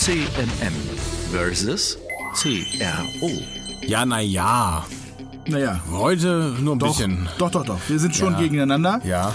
[0.00, 0.72] CMM
[1.30, 1.98] versus
[2.32, 3.30] CRO.
[3.86, 4.82] Ja, na ja.
[5.46, 7.28] Naja, Heute nur ein doch, bisschen.
[7.36, 7.78] doch, doch, doch.
[7.86, 8.38] Wir sind schon Ja.
[8.38, 9.30] gegeneinander, Ja.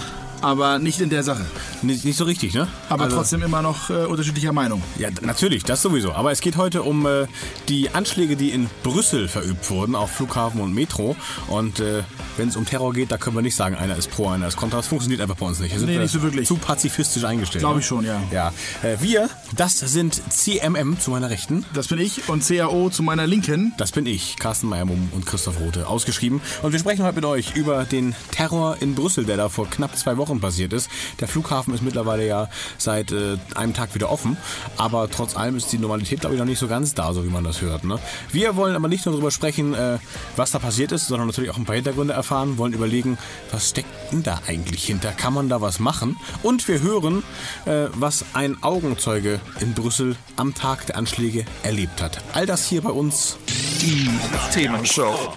[0.46, 1.44] Aber nicht in der Sache.
[1.82, 2.68] Nicht, nicht so richtig, ne?
[2.88, 4.84] Aber Also- trotzdem immer noch äh, unterschiedlicher Meinung.
[5.00, 6.14] Ja, natürlich, das sowieso.
[6.14, 7.26] Aber es geht heute um äh,
[7.68, 11.16] die Anschläge, die in Brüssel verübt wurden, auf Flughafen und Metro.
[11.48, 12.04] Und äh,
[12.38, 14.56] wenn es um Terror geht, da können wir nicht sagen, einer ist pro, einer ist
[14.56, 14.78] kontra.
[14.78, 15.76] Das funktioniert einfach bei uns nicht.
[15.80, 16.48] Nee, nicht so wirklich.
[16.48, 17.62] Zu pazifistisch eingestellt.
[17.62, 17.82] Glaube ne?
[17.82, 18.22] ich schon, ja.
[18.32, 18.54] Ja.
[18.84, 21.66] Äh, wir, das sind CMM zu meiner Rechten.
[21.74, 23.74] Das bin ich und CAO zu meiner Linken.
[23.80, 26.40] Das bin ich, Carsten Meiermumm und Christoph Rote, ausgeschrieben.
[26.62, 29.98] Und wir sprechen heute mit euch über den Terror in Brüssel, der da vor knapp
[29.98, 30.90] zwei Wochen passiert ist.
[31.20, 34.38] Der Flughafen ist mittlerweile ja seit äh, einem Tag wieder offen,
[34.78, 37.30] aber trotz allem ist die Normalität, glaube ich, noch nicht so ganz da, so wie
[37.30, 37.84] man das hört.
[37.84, 38.00] Ne?
[38.32, 39.98] Wir wollen aber nicht nur darüber sprechen, äh,
[40.36, 43.18] was da passiert ist, sondern natürlich auch ein paar Hintergründe erfahren, wollen überlegen,
[43.52, 45.12] was steckt denn da eigentlich hinter?
[45.12, 46.18] Kann man da was machen?
[46.44, 47.24] Und wir hören,
[47.66, 52.20] äh, was ein Augenzeuge in Brüssel am Tag der Anschläge erlebt hat.
[52.34, 53.38] All das hier bei uns
[53.82, 54.10] Die
[54.54, 55.34] Themenshow.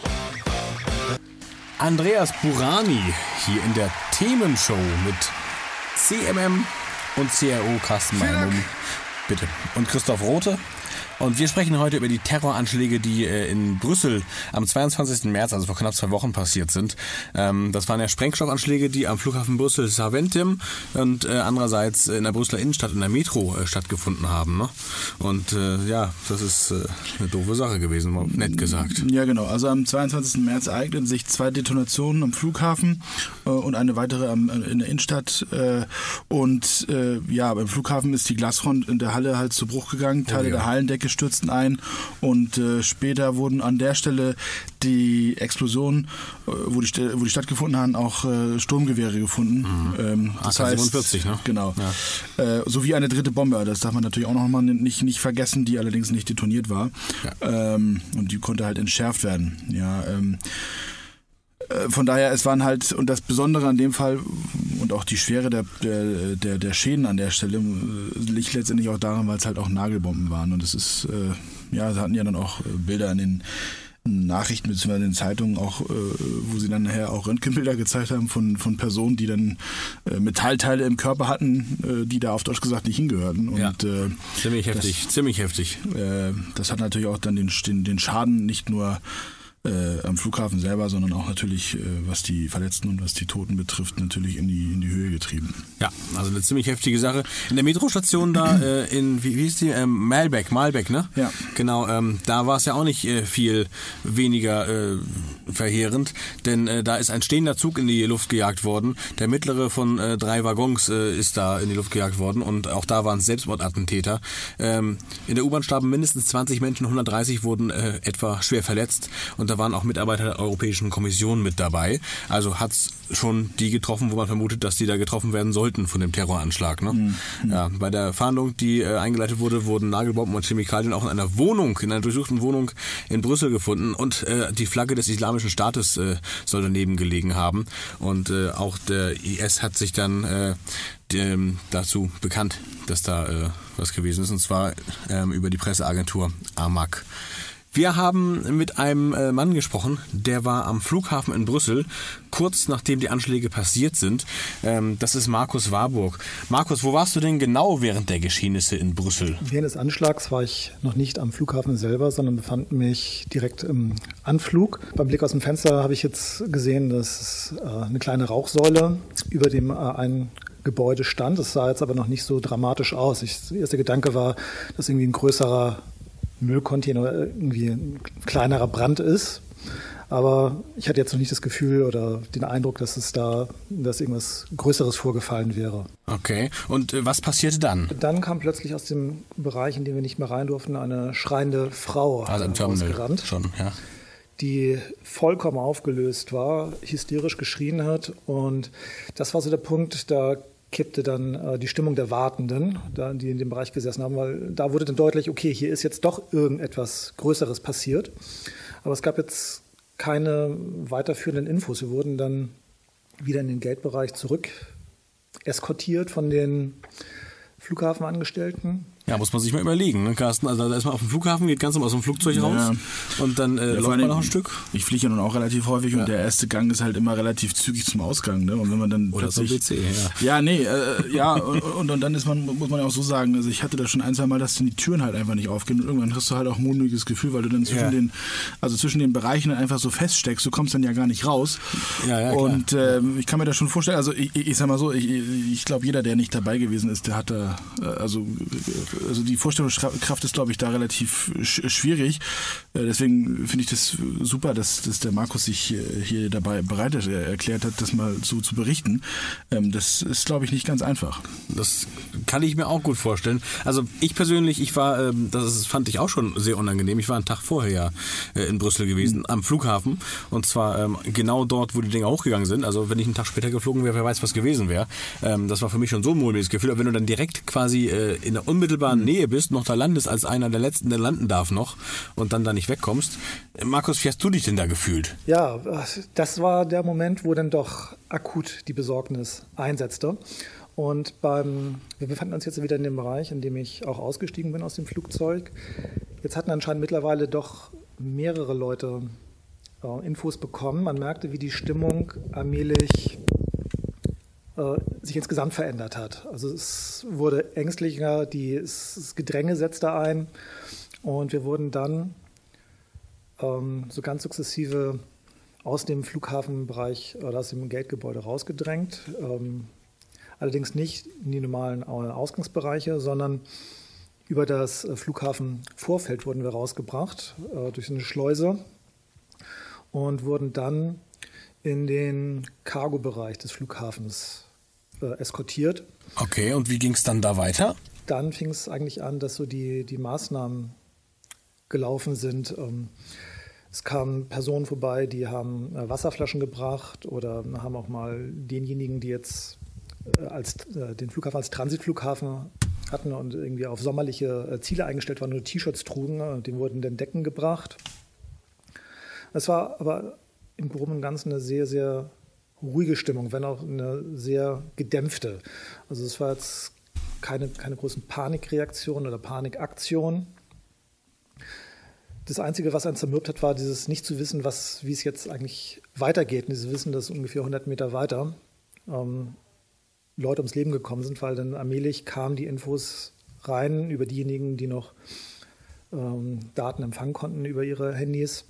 [1.78, 3.00] Andreas Burani
[3.46, 5.14] hier in der Themenshow mit
[5.94, 6.66] CMM
[7.14, 8.64] und CRO Carsten Meiermumm.
[9.28, 9.46] Bitte.
[9.76, 10.58] Und Christoph Rote.
[11.18, 15.24] Und wir sprechen heute über die Terroranschläge, die äh, in Brüssel am 22.
[15.24, 16.96] März, also vor knapp zwei Wochen passiert sind.
[17.34, 20.60] Ähm, das waren ja Sprengstoffanschläge, die am Flughafen Brüssel Saventim
[20.94, 24.58] und äh, andererseits in der Brüsseler Innenstadt in der Metro äh, stattgefunden haben.
[24.58, 24.68] Ne?
[25.18, 25.52] Und
[25.86, 26.72] ja, das ist
[27.18, 29.04] eine doofe Sache gewesen, mal nett gesagt.
[29.10, 29.46] Ja, genau.
[29.46, 30.42] Also am 22.
[30.42, 33.02] März ereigneten sich zwei Detonationen am Flughafen
[33.44, 35.46] und eine weitere in der Innenstadt.
[36.28, 36.86] Und
[37.28, 40.26] ja, beim Flughafen ist die Glasfront in der Halle halt zu Bruch gegangen.
[40.26, 40.56] Teile ja.
[40.56, 41.80] der Hallendecke stürzten ein
[42.20, 44.36] und äh, später wurden an der Stelle
[44.82, 46.08] die Explosionen,
[46.46, 49.66] äh, wo, die, wo die stattgefunden haben, auch äh, Sturmgewehre gefunden.
[49.98, 51.38] Ähm, das heißt, AK-47, ne?
[51.44, 51.74] Genau.
[52.36, 55.64] Äh, sowie eine dritte Bombe, das darf man natürlich auch noch mal nicht, nicht vergessen,
[55.64, 56.90] die allerdings nicht detoniert war.
[57.40, 59.56] Ähm, und die konnte halt entschärft werden.
[59.70, 60.97] Ja, ähm, äh,
[61.90, 64.18] von daher, es waren halt, und das Besondere an dem Fall
[64.80, 68.88] und auch die Schwere der, der, der, der Schäden an der Stelle äh, liegt letztendlich
[68.88, 70.52] auch daran, weil es halt auch Nagelbomben waren.
[70.52, 73.42] Und es ist, äh, ja, sie hatten ja dann auch äh, Bilder in den
[74.04, 74.94] Nachrichten bzw.
[74.96, 75.84] in den Zeitungen auch, äh,
[76.50, 79.58] wo sie dann nachher auch Röntgenbilder gezeigt haben von, von Personen, die dann
[80.10, 83.50] äh, Metallteile im Körper hatten, äh, die da auf Deutsch gesagt nicht hingehörten.
[83.50, 83.70] Und Ja.
[83.82, 84.08] äh,
[84.40, 85.78] Ziemlich heftig, ziemlich heftig.
[85.94, 88.98] äh, das hat natürlich auch dann den, den, den Schaden nicht nur
[89.64, 93.56] äh, am Flughafen selber, sondern auch natürlich, äh, was die Verletzten und was die Toten
[93.56, 95.52] betrifft, natürlich in die, in die Höhe getrieben.
[95.80, 97.24] Ja, also eine ziemlich heftige Sache.
[97.50, 99.68] In der Metrostation da äh, in, wie, wie hieß die?
[99.70, 101.08] Ähm, Malbeck, Malbeck, ne?
[101.16, 101.32] Ja.
[101.54, 103.66] Genau, ähm, da war es ja auch nicht äh, viel
[104.04, 104.98] weniger äh,
[105.50, 106.14] verheerend,
[106.46, 108.96] denn äh, da ist ein stehender Zug in die Luft gejagt worden.
[109.18, 113.04] Der mittlere von drei Waggons ist da in die Luft gejagt worden und auch da
[113.04, 114.20] waren es Selbstmordattentäter.
[114.58, 119.58] Ähm, in der U-Bahn starben mindestens 20 Menschen, 130 wurden etwa schwer verletzt und da
[119.58, 122.00] waren auch Mitarbeiter der Europäischen Kommission mit dabei.
[122.28, 126.00] Also hat's schon die getroffen, wo man vermutet, dass die da getroffen werden sollten von
[126.00, 126.82] dem Terroranschlag.
[126.82, 127.14] Ne?
[127.48, 131.36] Ja, bei der Fahndung, die äh, eingeleitet wurde, wurden Nagelbomben und Chemikalien auch in einer
[131.36, 132.70] Wohnung, in einer durchsuchten Wohnung
[133.08, 137.64] in Brüssel gefunden und äh, die Flagge des Islamischen Staates äh, soll daneben gelegen haben.
[137.98, 140.54] Und äh, auch der IS hat sich dann äh,
[141.12, 144.72] dem, dazu bekannt, dass da äh, was gewesen ist, und zwar
[145.08, 147.04] ähm, über die Presseagentur AMAC.
[147.72, 151.84] Wir haben mit einem äh, Mann gesprochen, der war am Flughafen in Brüssel,
[152.30, 154.24] kurz nachdem die Anschläge passiert sind.
[154.64, 156.18] Ähm, das ist Markus Warburg.
[156.48, 159.36] Markus, wo warst du denn genau während der Geschehnisse in Brüssel?
[159.40, 163.96] Während des Anschlags war ich noch nicht am Flughafen selber, sondern befand mich direkt im
[164.22, 164.80] Anflug.
[164.96, 168.96] Beim Blick aus dem Fenster habe ich jetzt gesehen, dass äh, eine kleine Rauchsäule
[169.28, 170.30] über dem äh, einen
[170.64, 171.38] Gebäude stand.
[171.38, 173.22] Es sah jetzt aber noch nicht so dramatisch aus.
[173.22, 174.36] Ich, der erste Gedanke war,
[174.76, 175.82] dass irgendwie ein größerer
[176.40, 179.42] Müllcontainer oder irgendwie ein kleinerer Brand ist.
[180.10, 184.00] Aber ich hatte jetzt noch nicht das Gefühl oder den Eindruck, dass es da, dass
[184.00, 185.84] irgendwas Größeres vorgefallen wäre.
[186.06, 186.50] Okay.
[186.68, 187.90] Und äh, was passierte dann?
[188.00, 191.70] Dann kam plötzlich aus dem Bereich, in den wir nicht mehr rein durften, eine schreiende
[191.70, 193.72] Frau Also im Terminal schon, ja.
[194.40, 198.14] die vollkommen aufgelöst war, hysterisch geschrien hat.
[198.24, 198.70] Und
[199.14, 200.36] das war so der Punkt, da
[200.70, 204.50] kippte dann äh, die Stimmung der Wartenden, da, die in dem Bereich gesessen haben, weil
[204.50, 208.10] da wurde dann deutlich, okay, hier ist jetzt doch irgendetwas Größeres passiert.
[208.84, 209.62] Aber es gab jetzt
[209.96, 211.80] keine weiterführenden Infos.
[211.80, 212.50] Wir wurden dann
[213.22, 214.48] wieder in den Geldbereich zurück
[215.44, 216.74] eskortiert von den
[217.58, 218.86] Flughafenangestellten.
[219.08, 220.46] Ja, muss man sich mal überlegen, ne, Carsten?
[220.48, 222.42] Also da ist man auf dem Flughafen, geht ganz aus dem Flugzeug Ja.
[222.42, 222.76] raus
[223.18, 224.50] und dann äh, Ja, läuft man noch ein Stück.
[224.72, 226.00] Ich fliege ja nun auch relativ häufig Ja.
[226.00, 228.44] und der erste Gang ist halt immer relativ zügig zum Ausgang.
[228.44, 228.56] Ne?
[228.56, 230.36] Und wenn man dann Oder zum WC, ja.
[230.36, 233.02] Ja, nee, äh, ja, und, und, und dann ist man, muss man ja auch so
[233.02, 235.34] sagen, also ich hatte das schon ein, zwei Mal, dass dann die Türen halt einfach
[235.34, 237.90] nicht aufgehen und irgendwann hast du halt auch ein mulmiges Gefühl, weil du dann zwischen
[237.90, 238.12] den,
[238.60, 241.58] also zwischen den Bereichen dann einfach so feststeckst, du kommst dann ja gar nicht raus.
[242.06, 242.42] Ja, ja, klar.
[242.42, 244.92] und ähm, ich kann mir das schon vorstellen, also ich, ich, ich sag mal so,
[244.92, 248.24] ich, ich glaube, jeder, der nicht dabei gewesen ist, der hat da, äh, also, äh,
[249.06, 252.18] also die Vorstellungskraft ist, glaube ich, da relativ sch schwierig.
[252.74, 256.94] Äh, deswegen finde ich das super, dass, dass der Markus sich äh, hier dabei bereit
[256.94, 259.02] er- erklärt hat, das mal so zu berichten.
[259.50, 261.20] Ähm, das ist, glaube ich, nicht ganz einfach.
[261.48, 261.86] Das
[262.26, 263.42] kann ich mir auch gut vorstellen.
[263.64, 266.98] Also ich persönlich, ich war, ähm, das fand ich auch schon sehr unangenehm.
[266.98, 267.90] Ich war einen Tag vorher ja
[268.34, 269.98] äh, in Brüssel gewesen, am Flughafen.
[270.30, 272.64] Und zwar ähm, genau dort, wo die Dinger hochgegangen sind.
[272.64, 274.86] Also wenn ich einen Tag später geflogen wäre, wer weiß, was gewesen wäre.
[275.20, 276.70] Das war für mich schon so ein mulmiges Gefühl.
[276.70, 277.88] Aber wenn du dann direkt quasi
[278.22, 281.50] in der unmittelbaren Nähe bist, noch da landest als einer der Letzten, der landen darf
[281.50, 281.76] noch
[282.14, 283.18] und dann da nicht wegkommst.
[283.64, 285.16] Markus, wie hast du dich denn da gefühlt?
[285.26, 285.60] Ja,
[286.14, 290.16] das war der Moment, wo dann doch akut die Besorgnis einsetzte.
[290.76, 294.52] Und beim, wir befanden uns jetzt wieder in dem Bereich, in dem ich auch ausgestiegen
[294.52, 295.50] bin aus dem Flugzeug.
[296.22, 299.02] Jetzt hatten anscheinend mittlerweile doch mehrere Leute
[299.82, 300.84] äh, Infos bekommen.
[300.84, 303.27] Man merkte, wie die Stimmung allmählich äh,
[305.02, 306.26] sich insgesamt verändert hat.
[306.26, 310.26] Also es wurde ängstlicher, die, das Gedränge setzte ein
[311.02, 312.14] und wir wurden dann
[313.40, 314.98] ähm, so ganz sukzessive
[315.62, 319.02] aus dem Flughafenbereich oder aus dem Geldgebäude rausgedrängt.
[319.20, 319.66] Ähm,
[320.40, 323.40] allerdings nicht in die normalen Au- Ausgangsbereiche, sondern
[324.28, 328.58] über das äh, Flughafenvorfeld wurden wir rausgebracht äh, durch eine Schleuse
[329.92, 331.00] und wurden dann
[331.62, 334.46] in den Cargo-Bereich des Flughafens
[335.02, 335.84] äh, eskortiert.
[336.16, 337.76] Okay, und wie ging es dann da weiter?
[338.06, 340.70] Dann fing es eigentlich an, dass so die, die Maßnahmen
[341.68, 342.54] gelaufen sind.
[342.56, 342.88] Ähm,
[343.70, 349.08] Es kamen Personen vorbei, die haben äh, Wasserflaschen gebracht oder haben auch mal denjenigen, die
[349.08, 349.58] jetzt
[350.18, 352.50] äh, als, äh, den Flughafen als Transitflughafen
[352.90, 356.80] hatten und irgendwie auf sommerliche äh, Ziele eingestellt waren und T-Shirts trugen, äh, dem wurden
[356.80, 357.76] dann Decken gebracht.
[359.34, 360.16] Es war aber
[360.56, 362.08] im Groben und Ganzen eine sehr, sehr
[362.62, 365.38] ruhige Stimmung, wenn auch eine sehr gedämpfte.
[365.88, 366.72] Also es war jetzt
[367.20, 370.26] keine, keine großen Panikreaktionen oder Panikaktionen.
[372.24, 375.30] Das Einzige, was einen zermürbt hat, war dieses nicht zu wissen, was, wie es jetzt
[375.30, 376.44] eigentlich weitergeht.
[376.44, 378.34] Und dieses Wissen, dass ungefähr 100 Meter weiter
[378.86, 379.34] ähm,
[380.16, 384.66] Leute ums Leben gekommen sind, weil dann allmählich kamen die Infos rein über diejenigen, die
[384.66, 384.92] noch
[385.92, 388.44] ähm, Daten empfangen konnten über ihre Handys,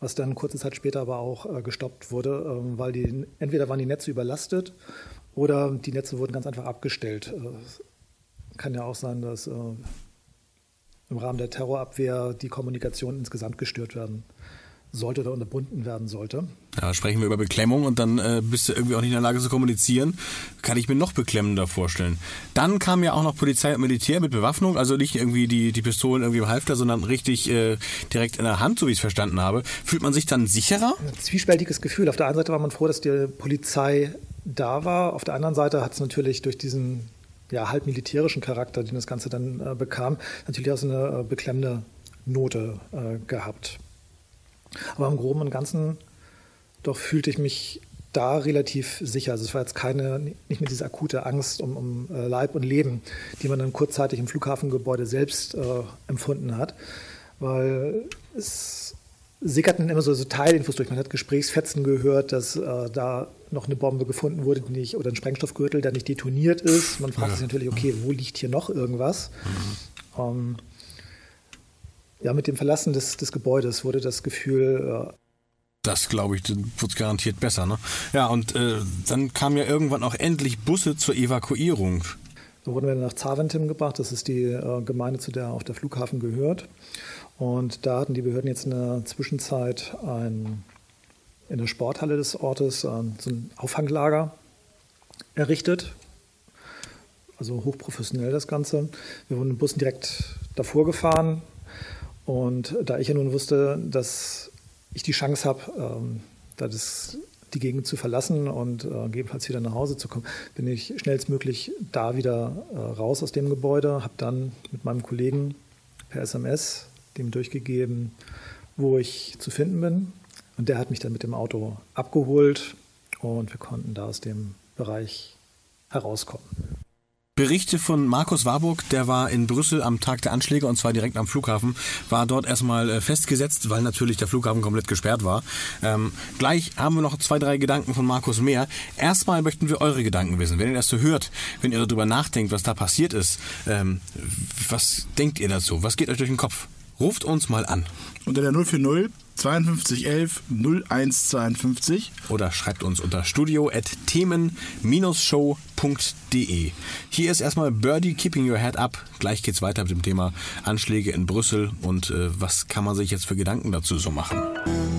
[0.00, 3.78] was dann kurze Zeit später aber auch äh, gestoppt wurde, ähm, weil die entweder waren
[3.78, 4.74] die Netze überlastet
[5.34, 7.32] oder die Netze wurden ganz einfach abgestellt.
[7.34, 9.52] Äh, kann ja auch sein, dass äh,
[11.10, 14.24] im Rahmen der Terrorabwehr die Kommunikation insgesamt gestört werden
[14.92, 16.44] sollte oder unterbunden werden sollte.
[16.80, 19.20] Ja, sprechen wir über Beklemmung und dann äh, bist du irgendwie auch nicht in der
[19.20, 20.16] Lage zu kommunizieren.
[20.62, 22.18] Kann ich mir noch beklemmender vorstellen.
[22.54, 25.82] Dann kam ja auch noch Polizei und Militär mit Bewaffnung, also nicht irgendwie die, die
[25.82, 27.76] Pistolen irgendwie im Halfter, sondern richtig äh,
[28.12, 29.62] direkt in der Hand, so wie ich es verstanden habe.
[29.84, 30.94] Fühlt man sich dann sicherer?
[31.00, 32.08] Ein zwiespältiges Gefühl.
[32.08, 35.12] Auf der einen Seite war man froh, dass die Polizei da war.
[35.12, 37.08] Auf der anderen Seite hat es natürlich durch diesen
[37.50, 41.22] ja, halb militärischen Charakter, den das Ganze dann äh, bekam, natürlich auch so eine äh,
[41.22, 41.82] beklemmende
[42.26, 43.78] Note äh, gehabt.
[44.96, 45.98] Aber im Groben und Ganzen
[46.82, 47.80] doch fühlte ich mich
[48.12, 49.32] da relativ sicher.
[49.32, 52.64] Also es war jetzt keine, nicht mehr diese akute Angst um, um äh, Leib und
[52.64, 53.02] Leben,
[53.42, 55.60] die man dann kurzzeitig im Flughafengebäude selbst äh,
[56.06, 56.74] empfunden hat,
[57.38, 58.04] weil
[58.36, 58.94] es
[59.40, 60.90] sickerten immer so, so Teilinfos durch.
[60.90, 65.10] Man hat Gesprächsfetzen gehört, dass äh, da noch eine Bombe gefunden wurde, die nicht, oder
[65.10, 67.00] ein Sprengstoffgürtel, der nicht detoniert ist.
[67.00, 69.30] Man fragt sich natürlich, okay, wo liegt hier noch irgendwas?
[70.18, 70.56] Ähm,
[72.20, 75.14] ja, mit dem Verlassen des, des Gebäudes wurde das Gefühl, äh,
[75.82, 77.66] Das glaube ich, dann wird garantiert besser.
[77.66, 77.78] Ne?
[78.12, 82.04] Ja, und äh, dann kamen ja irgendwann auch endlich Busse zur Evakuierung.
[82.64, 83.98] Da wurden wir nach Zaventem gebracht.
[83.98, 86.68] Das ist die äh, Gemeinde, zu der auch der Flughafen gehört.
[87.38, 90.64] Und da hatten die Behörden jetzt in der Zwischenzeit ein,
[91.48, 94.34] in der Sporthalle des Ortes äh, so ein Auffanglager
[95.34, 95.94] errichtet.
[97.38, 98.88] Also hochprofessionell das Ganze.
[99.28, 100.24] Wir wurden mit Bussen direkt
[100.56, 101.40] davor gefahren.
[102.28, 104.52] Und da ich ja nun wusste, dass
[104.92, 106.20] ich die Chance habe, ähm,
[106.58, 107.16] da das
[107.54, 111.72] die Gegend zu verlassen und äh, gegebenenfalls wieder nach Hause zu kommen, bin ich schnellstmöglich
[111.90, 115.54] da wieder äh, raus aus dem Gebäude, habe dann mit meinem Kollegen
[116.10, 116.84] per SMS
[117.16, 118.12] dem durchgegeben,
[118.76, 120.12] wo ich zu finden bin.
[120.58, 122.76] Und der hat mich dann mit dem Auto abgeholt
[123.20, 125.38] und wir konnten da aus dem Bereich
[125.88, 126.44] herauskommen.
[127.38, 131.16] Berichte von Markus Warburg, der war in Brüssel am Tag der Anschläge und zwar direkt
[131.16, 131.76] am Flughafen,
[132.10, 135.44] war dort erstmal äh, festgesetzt, weil natürlich der Flughafen komplett gesperrt war.
[135.80, 138.66] Ähm, gleich haben wir noch zwei, drei Gedanken von Markus mehr.
[138.96, 140.58] Erstmal möchten wir eure Gedanken wissen.
[140.58, 141.30] Wenn ihr das so hört,
[141.62, 144.00] wenn ihr darüber nachdenkt, was da passiert ist, ähm,
[144.68, 145.84] was denkt ihr dazu?
[145.84, 146.66] Was geht euch durch den Kopf?
[146.98, 147.86] Ruft uns mal an.
[148.28, 152.12] Unter der 040 5211 0152.
[152.28, 156.72] Oder schreibt uns unter studio at themen-show.de.
[157.08, 159.02] Hier ist erstmal Birdie Keeping Your Head Up.
[159.20, 160.32] Gleich geht's weiter mit dem Thema
[160.64, 164.42] Anschläge in Brüssel und äh, was kann man sich jetzt für Gedanken dazu so machen.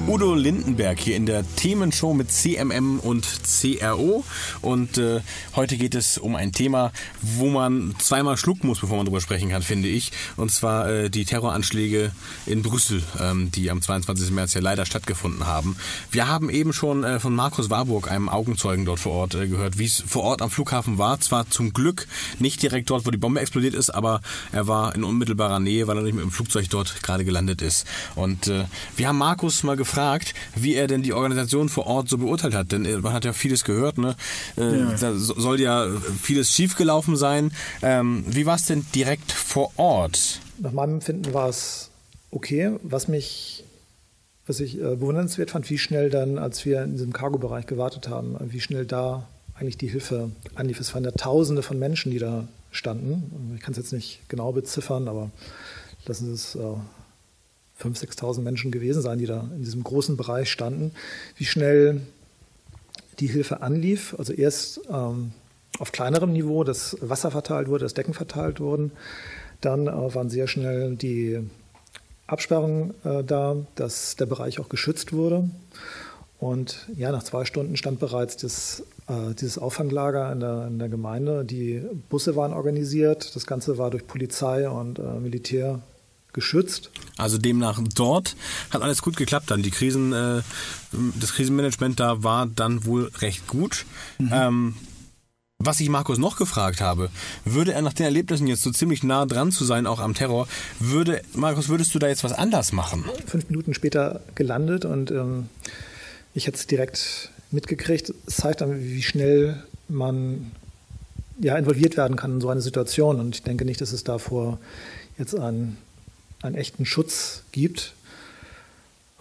[0.08, 4.24] Udo Lindenberg hier in der Themenshow mit CMM und CRO
[4.62, 5.22] und äh,
[5.56, 9.50] heute geht es um ein Thema, wo man zweimal schlucken muss, bevor man darüber sprechen
[9.50, 10.12] kann, finde ich.
[10.36, 12.12] Und zwar äh, die Terroranschläge
[12.46, 14.32] in Brüssel, ähm, die am 22.
[14.32, 15.76] März ja leider stattgefunden haben.
[16.12, 19.78] Wir haben eben schon äh, von Markus Warburg, einem Augenzeugen dort vor Ort, äh, gehört,
[19.78, 21.20] wie es vor Ort am Flughafen war.
[21.20, 22.08] Zwar zum Glück
[22.40, 24.22] nicht direkt dort, wo die Bombe explodiert ist, aber
[24.52, 27.86] er war in unmittelbarer Nähe, weil er nicht mit dem Flugzeug dort gerade gelandet ist.
[28.16, 32.18] Und äh, wir haben Markus mal gefragt, wie er denn die Organisation vor Ort so
[32.18, 32.72] beurteilt hat.
[32.72, 34.16] Denn äh, man hat ja vieles gehört, ne?
[34.58, 34.94] Äh, ja.
[35.00, 35.88] Da soll ja
[36.22, 37.52] vieles schiefgelaufen sein.
[37.82, 40.40] Ähm, wie war es denn direkt vor Ort?
[40.58, 41.89] Nach meinem Empfinden war es
[42.32, 42.78] okay.
[42.84, 43.64] Was mich,
[44.48, 48.38] was ich äh, bewundernswert fand, wie schnell dann, als wir in diesem Cargo-Bereich gewartet haben,
[48.52, 50.80] wie schnell da eigentlich die Hilfe anlief.
[50.80, 53.54] Es waren ja Tausende von Menschen, die da standen.
[53.56, 55.32] Ich kann es jetzt nicht genau beziffern, aber
[56.06, 56.60] lassen es äh,
[57.82, 60.92] 5.000, 6.000 Menschen gewesen sein, die da in diesem großen Bereich standen,
[61.38, 62.02] wie schnell
[63.20, 64.16] die Hilfe anlief.
[64.18, 65.32] Also erst ähm,
[65.78, 68.92] auf kleinerem Niveau, dass Wasser verteilt wurde, dass Decken verteilt wurden.
[69.62, 71.40] Dann äh, waren sehr schnell die
[72.32, 75.50] Absperrungen äh, da, dass der Bereich auch geschützt wurde.
[76.40, 80.88] Und ja, nach zwei Stunden stand bereits das, äh, dieses Auffanglager in der, in der,
[80.88, 81.44] Gemeinde.
[81.44, 83.36] Die Busse waren organisiert.
[83.36, 85.82] Das Ganze war durch Polizei und äh, Militär
[86.32, 86.92] geschützt.
[87.18, 88.36] Also demnach dort
[88.70, 89.64] hat alles gut geklappt dann.
[89.64, 90.42] Die Krisen, äh,
[91.20, 93.86] das Krisenmanagement da war dann wohl recht gut.
[94.20, 94.30] Mhm.
[94.32, 94.76] Ähm,
[95.60, 97.10] was ich Markus noch gefragt habe,
[97.46, 100.48] würde er nach den Erlebnissen jetzt so ziemlich nah dran zu sein, auch am Terror,
[100.80, 103.06] würde, Markus, würdest du da jetzt was anders machen?
[103.26, 105.50] Fünf Minuten später gelandet und ähm,
[106.34, 108.14] ich hätte es direkt mitgekriegt.
[108.26, 110.52] Es zeigt dann, wie schnell man
[111.40, 113.20] ja, involviert werden kann in so eine Situation.
[113.20, 114.60] Und ich denke nicht, dass es davor
[115.18, 115.78] jetzt ein
[116.42, 117.94] einen echten Schutz gibt.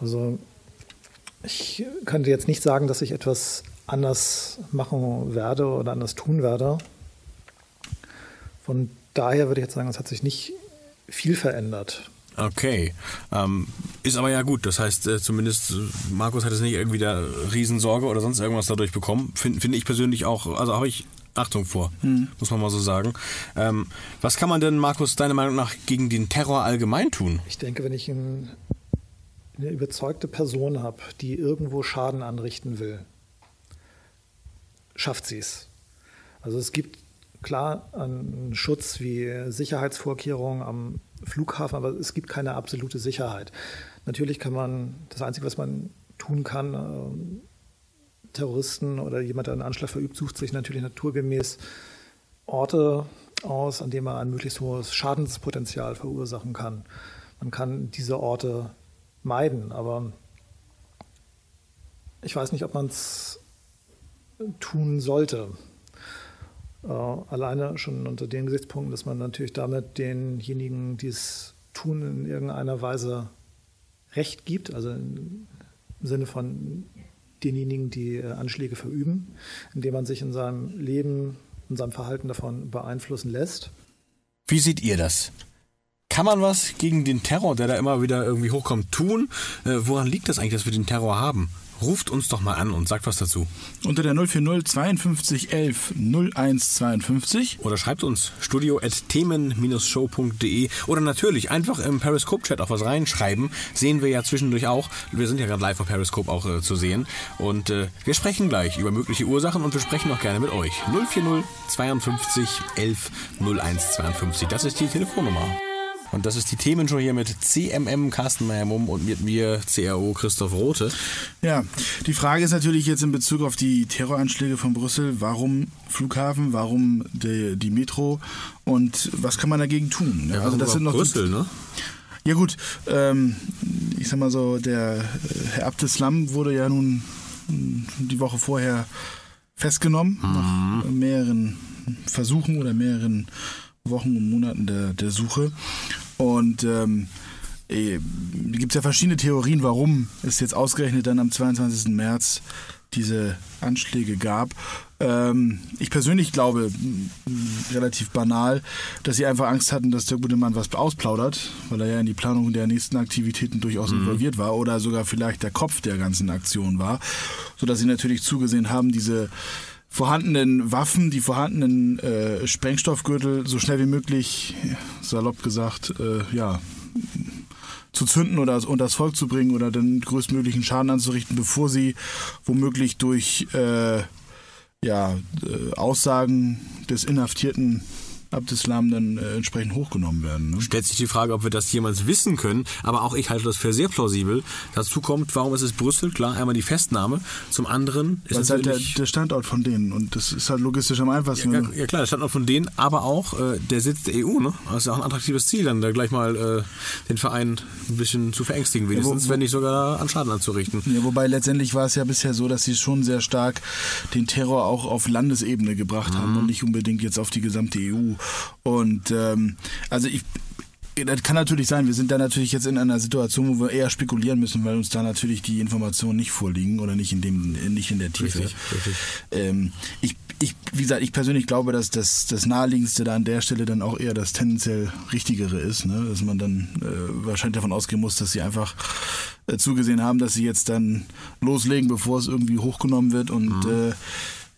[0.01, 0.39] Also
[1.43, 6.79] ich könnte jetzt nicht sagen, dass ich etwas anders machen werde oder anders tun werde.
[8.65, 10.53] Von daher würde ich jetzt sagen, es hat sich nicht
[11.09, 12.11] viel verändert.
[12.37, 12.95] Okay,
[13.33, 13.67] ähm,
[14.05, 14.65] ist aber ja gut.
[14.65, 15.75] Das heißt, äh, zumindest äh,
[16.11, 19.33] Markus hat es nicht irgendwie da Riesensorge oder sonst irgendwas dadurch bekommen.
[19.35, 22.29] Finde find ich persönlich auch, also habe ich Achtung vor, mhm.
[22.39, 23.13] muss man mal so sagen.
[23.57, 23.87] Ähm,
[24.21, 27.41] was kann man denn, Markus, deiner Meinung nach gegen den Terror allgemein tun?
[27.49, 28.51] Ich denke, wenn ich ein,
[29.57, 33.01] eine überzeugte Person habe, die irgendwo Schaden anrichten will,
[34.99, 35.69] schafft sie es.
[36.43, 36.99] Also es gibt
[37.41, 43.53] klar einen Schutz wie Sicherheitsvorkehrungen am Flughafen, aber es gibt keine absolute Sicherheit.
[44.07, 47.41] Natürlich kann man, das Einzige, was man tun kann, ähm,
[48.33, 51.59] Terroristen oder jemand, der einen Anschlag verübt, sucht sich natürlich naturgemäß
[52.47, 53.07] Orte
[53.43, 56.85] aus, an denen man ein möglichst hohes Schadenspotenzial verursachen kann.
[57.41, 58.71] Man kann diese Orte
[59.23, 60.13] meiden, aber
[62.23, 63.41] ich weiß nicht, ob man es
[64.61, 65.51] tun sollte.
[66.85, 72.27] Äh, alleine schon unter den Gesichtspunkten, dass man natürlich damit denjenigen, die es tun, in
[72.27, 73.31] irgendeiner Weise
[74.15, 75.47] Recht gibt, also im
[76.01, 76.85] Sinne von
[77.45, 79.35] denjenigen, die äh, Anschläge verüben,
[79.75, 81.37] indem man sich in seinem Leben,
[81.69, 83.71] in seinem Verhalten davon beeinflussen lässt.
[84.47, 85.31] Wie seht ihr das?
[86.09, 89.29] Kann man was gegen den Terror, der da immer wieder irgendwie hochkommt, tun?
[89.65, 91.51] Äh, woran liegt das eigentlich, dass wir den Terror haben?
[91.81, 93.47] Ruft uns doch mal an und sagt was dazu.
[93.85, 95.95] Unter der 040 52 11
[96.35, 97.59] 01 52.
[97.61, 103.51] Oder schreibt uns studio at themen-show.de oder natürlich einfach im Periscope-Chat auch was reinschreiben.
[103.75, 104.89] Sehen wir ja zwischendurch auch.
[105.13, 107.07] Wir sind ja gerade live auf Periscope auch äh, zu sehen.
[107.39, 110.73] Und äh, wir sprechen gleich über mögliche Ursachen und wir sprechen auch gerne mit euch.
[110.93, 114.49] 040 52 11 01 52.
[114.49, 115.68] Das ist die Telefonnummer.
[116.11, 120.53] Und das ist die Themenshow hier mit CMM Carsten Meyer-Mumm und mit mir CRO Christoph
[120.53, 120.91] Rote.
[121.43, 121.65] Ja,
[122.07, 127.05] die Frage ist natürlich jetzt in Bezug auf die Terroranschläge von Brüssel, warum Flughafen, warum
[127.13, 128.21] die, die Metro
[128.65, 130.31] und was kann man dagegen tun?
[130.33, 131.47] Ja, also das sind noch Brüssel, ne?
[132.25, 133.37] Ja gut, ähm,
[133.99, 135.03] ich sag mal so, der äh,
[135.53, 137.03] Herr Abdeslam wurde ja nun
[137.49, 138.87] die Woche vorher
[139.57, 140.33] festgenommen, mhm.
[140.33, 141.57] nach mehreren
[142.07, 143.29] Versuchen oder mehreren
[143.91, 145.53] Wochen und Monaten der, der Suche.
[146.17, 147.09] Und ähm,
[147.69, 147.99] äh,
[148.53, 151.93] gibt es ja verschiedene Theorien, warum es jetzt ausgerechnet dann am 22.
[151.93, 152.43] März
[152.95, 154.51] diese Anschläge gab.
[155.01, 156.71] Ähm, ich persönlich glaube,
[157.73, 158.63] relativ banal,
[159.03, 162.07] dass sie einfach Angst hatten, dass der gute Mann was ausplaudert, weil er ja in
[162.07, 164.01] die Planung der nächsten Aktivitäten durchaus mhm.
[164.01, 166.99] involviert war oder sogar vielleicht der Kopf der ganzen Aktion war,
[167.57, 169.29] sodass sie natürlich zugesehen haben, diese
[169.89, 174.55] vorhandenen Waffen, die vorhandenen äh, Sprengstoffgürtel so schnell wie möglich,
[175.01, 176.61] salopp gesagt, äh, ja,
[177.93, 181.95] zu zünden oder unter das Volk zu bringen oder den größtmöglichen Schaden anzurichten, bevor sie
[182.45, 184.03] womöglich durch äh,
[184.85, 187.83] ja, äh, Aussagen des Inhaftierten
[188.31, 190.51] Abdeslam dann äh, entsprechend hochgenommen werden.
[190.51, 190.61] Ne?
[190.61, 193.57] Stellt sich die Frage, ob wir das jemals wissen können, aber auch ich halte das
[193.57, 194.43] für sehr plausibel.
[194.75, 196.11] Dazu kommt, warum ist es Brüssel?
[196.11, 197.21] Klar, einmal die Festnahme,
[197.51, 201.01] zum anderen ist es halt der, der, Standort von denen und das ist halt logistisch
[201.01, 201.53] am einfachsten.
[201.53, 204.53] Ja, ja klar, der Standort von denen, aber auch äh, der Sitz der EU, ne?
[204.67, 206.63] Das ist ja auch ein attraktives Ziel, dann da gleich mal äh,
[207.09, 210.83] den Verein ein bisschen zu verängstigen, wenigstens, ja, wo, wenn nicht sogar an Schaden anzurichten.
[210.87, 213.63] Ja, wobei letztendlich war es ja bisher so, dass sie schon sehr stark
[214.15, 216.19] den Terror auch auf Landesebene gebracht mhm.
[216.19, 218.15] haben und nicht unbedingt jetzt auf die gesamte EU.
[218.63, 219.57] Und ähm,
[219.91, 220.23] also ich,
[221.05, 223.91] das kann natürlich sein, wir sind da natürlich jetzt in einer Situation, wo wir eher
[223.91, 227.91] spekulieren müssen, weil uns da natürlich die Informationen nicht vorliegen oder nicht in dem, nicht
[227.91, 228.41] in der Tiefe.
[228.41, 228.95] Richtig, richtig.
[229.31, 233.41] Ähm, ich, ich, wie gesagt, ich persönlich glaube, dass das, das Naheliegendste da an der
[233.41, 236.07] Stelle dann auch eher das tendenziell Richtigere ist, ne?
[236.09, 238.75] dass man dann äh, wahrscheinlich davon ausgehen muss, dass sie einfach
[239.47, 241.07] äh, zugesehen haben, dass sie jetzt dann
[241.41, 243.91] loslegen, bevor es irgendwie hochgenommen wird und mhm.
[243.91, 243.93] äh,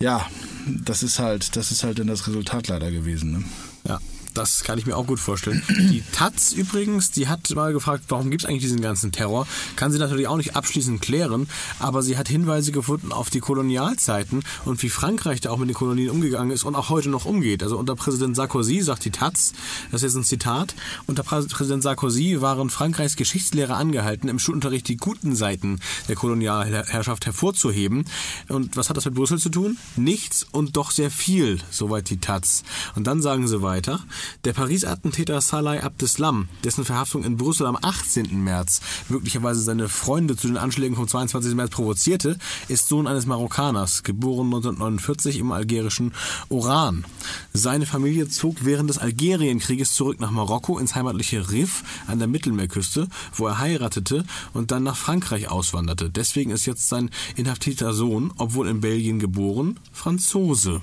[0.03, 0.27] ja,
[0.67, 3.33] das ist halt, das ist halt dann das Resultat leider gewesen.
[3.33, 3.45] Ne?
[3.87, 3.99] Ja.
[4.35, 5.63] Das kann ich mir auch gut vorstellen.
[5.69, 9.47] Die Taz übrigens, die hat mal gefragt, warum gibt es eigentlich diesen ganzen Terror?
[9.77, 14.43] Kann sie natürlich auch nicht abschließend klären, aber sie hat Hinweise gefunden auf die Kolonialzeiten
[14.65, 17.63] und wie Frankreich da auch mit den Kolonien umgegangen ist und auch heute noch umgeht.
[17.63, 19.53] Also unter Präsident Sarkozy, sagt die Taz,
[19.91, 20.75] das ist jetzt ein Zitat,
[21.07, 28.05] unter Präsident Sarkozy waren Frankreichs Geschichtslehrer angehalten, im Schulunterricht die guten Seiten der Kolonialherrschaft hervorzuheben.
[28.49, 29.77] Und was hat das mit Brüssel zu tun?
[29.97, 32.63] Nichts und doch sehr viel, soweit die Taz.
[32.95, 34.01] Und dann sagen sie weiter,
[34.45, 38.43] der Paris-Attentäter Salah Abdeslam, dessen Verhaftung in Brüssel am 18.
[38.43, 41.55] März möglicherweise seine Freunde zu den Anschlägen vom 22.
[41.55, 46.13] März provozierte, ist Sohn eines Marokkaners, geboren 1949 im algerischen
[46.49, 47.05] Oran.
[47.53, 53.09] Seine Familie zog während des Algerienkrieges zurück nach Marokko ins heimatliche Rif an der Mittelmeerküste,
[53.35, 56.11] wo er heiratete und dann nach Frankreich auswanderte.
[56.11, 60.81] Deswegen ist jetzt sein inhaftierter Sohn, obwohl in Belgien geboren, Franzose.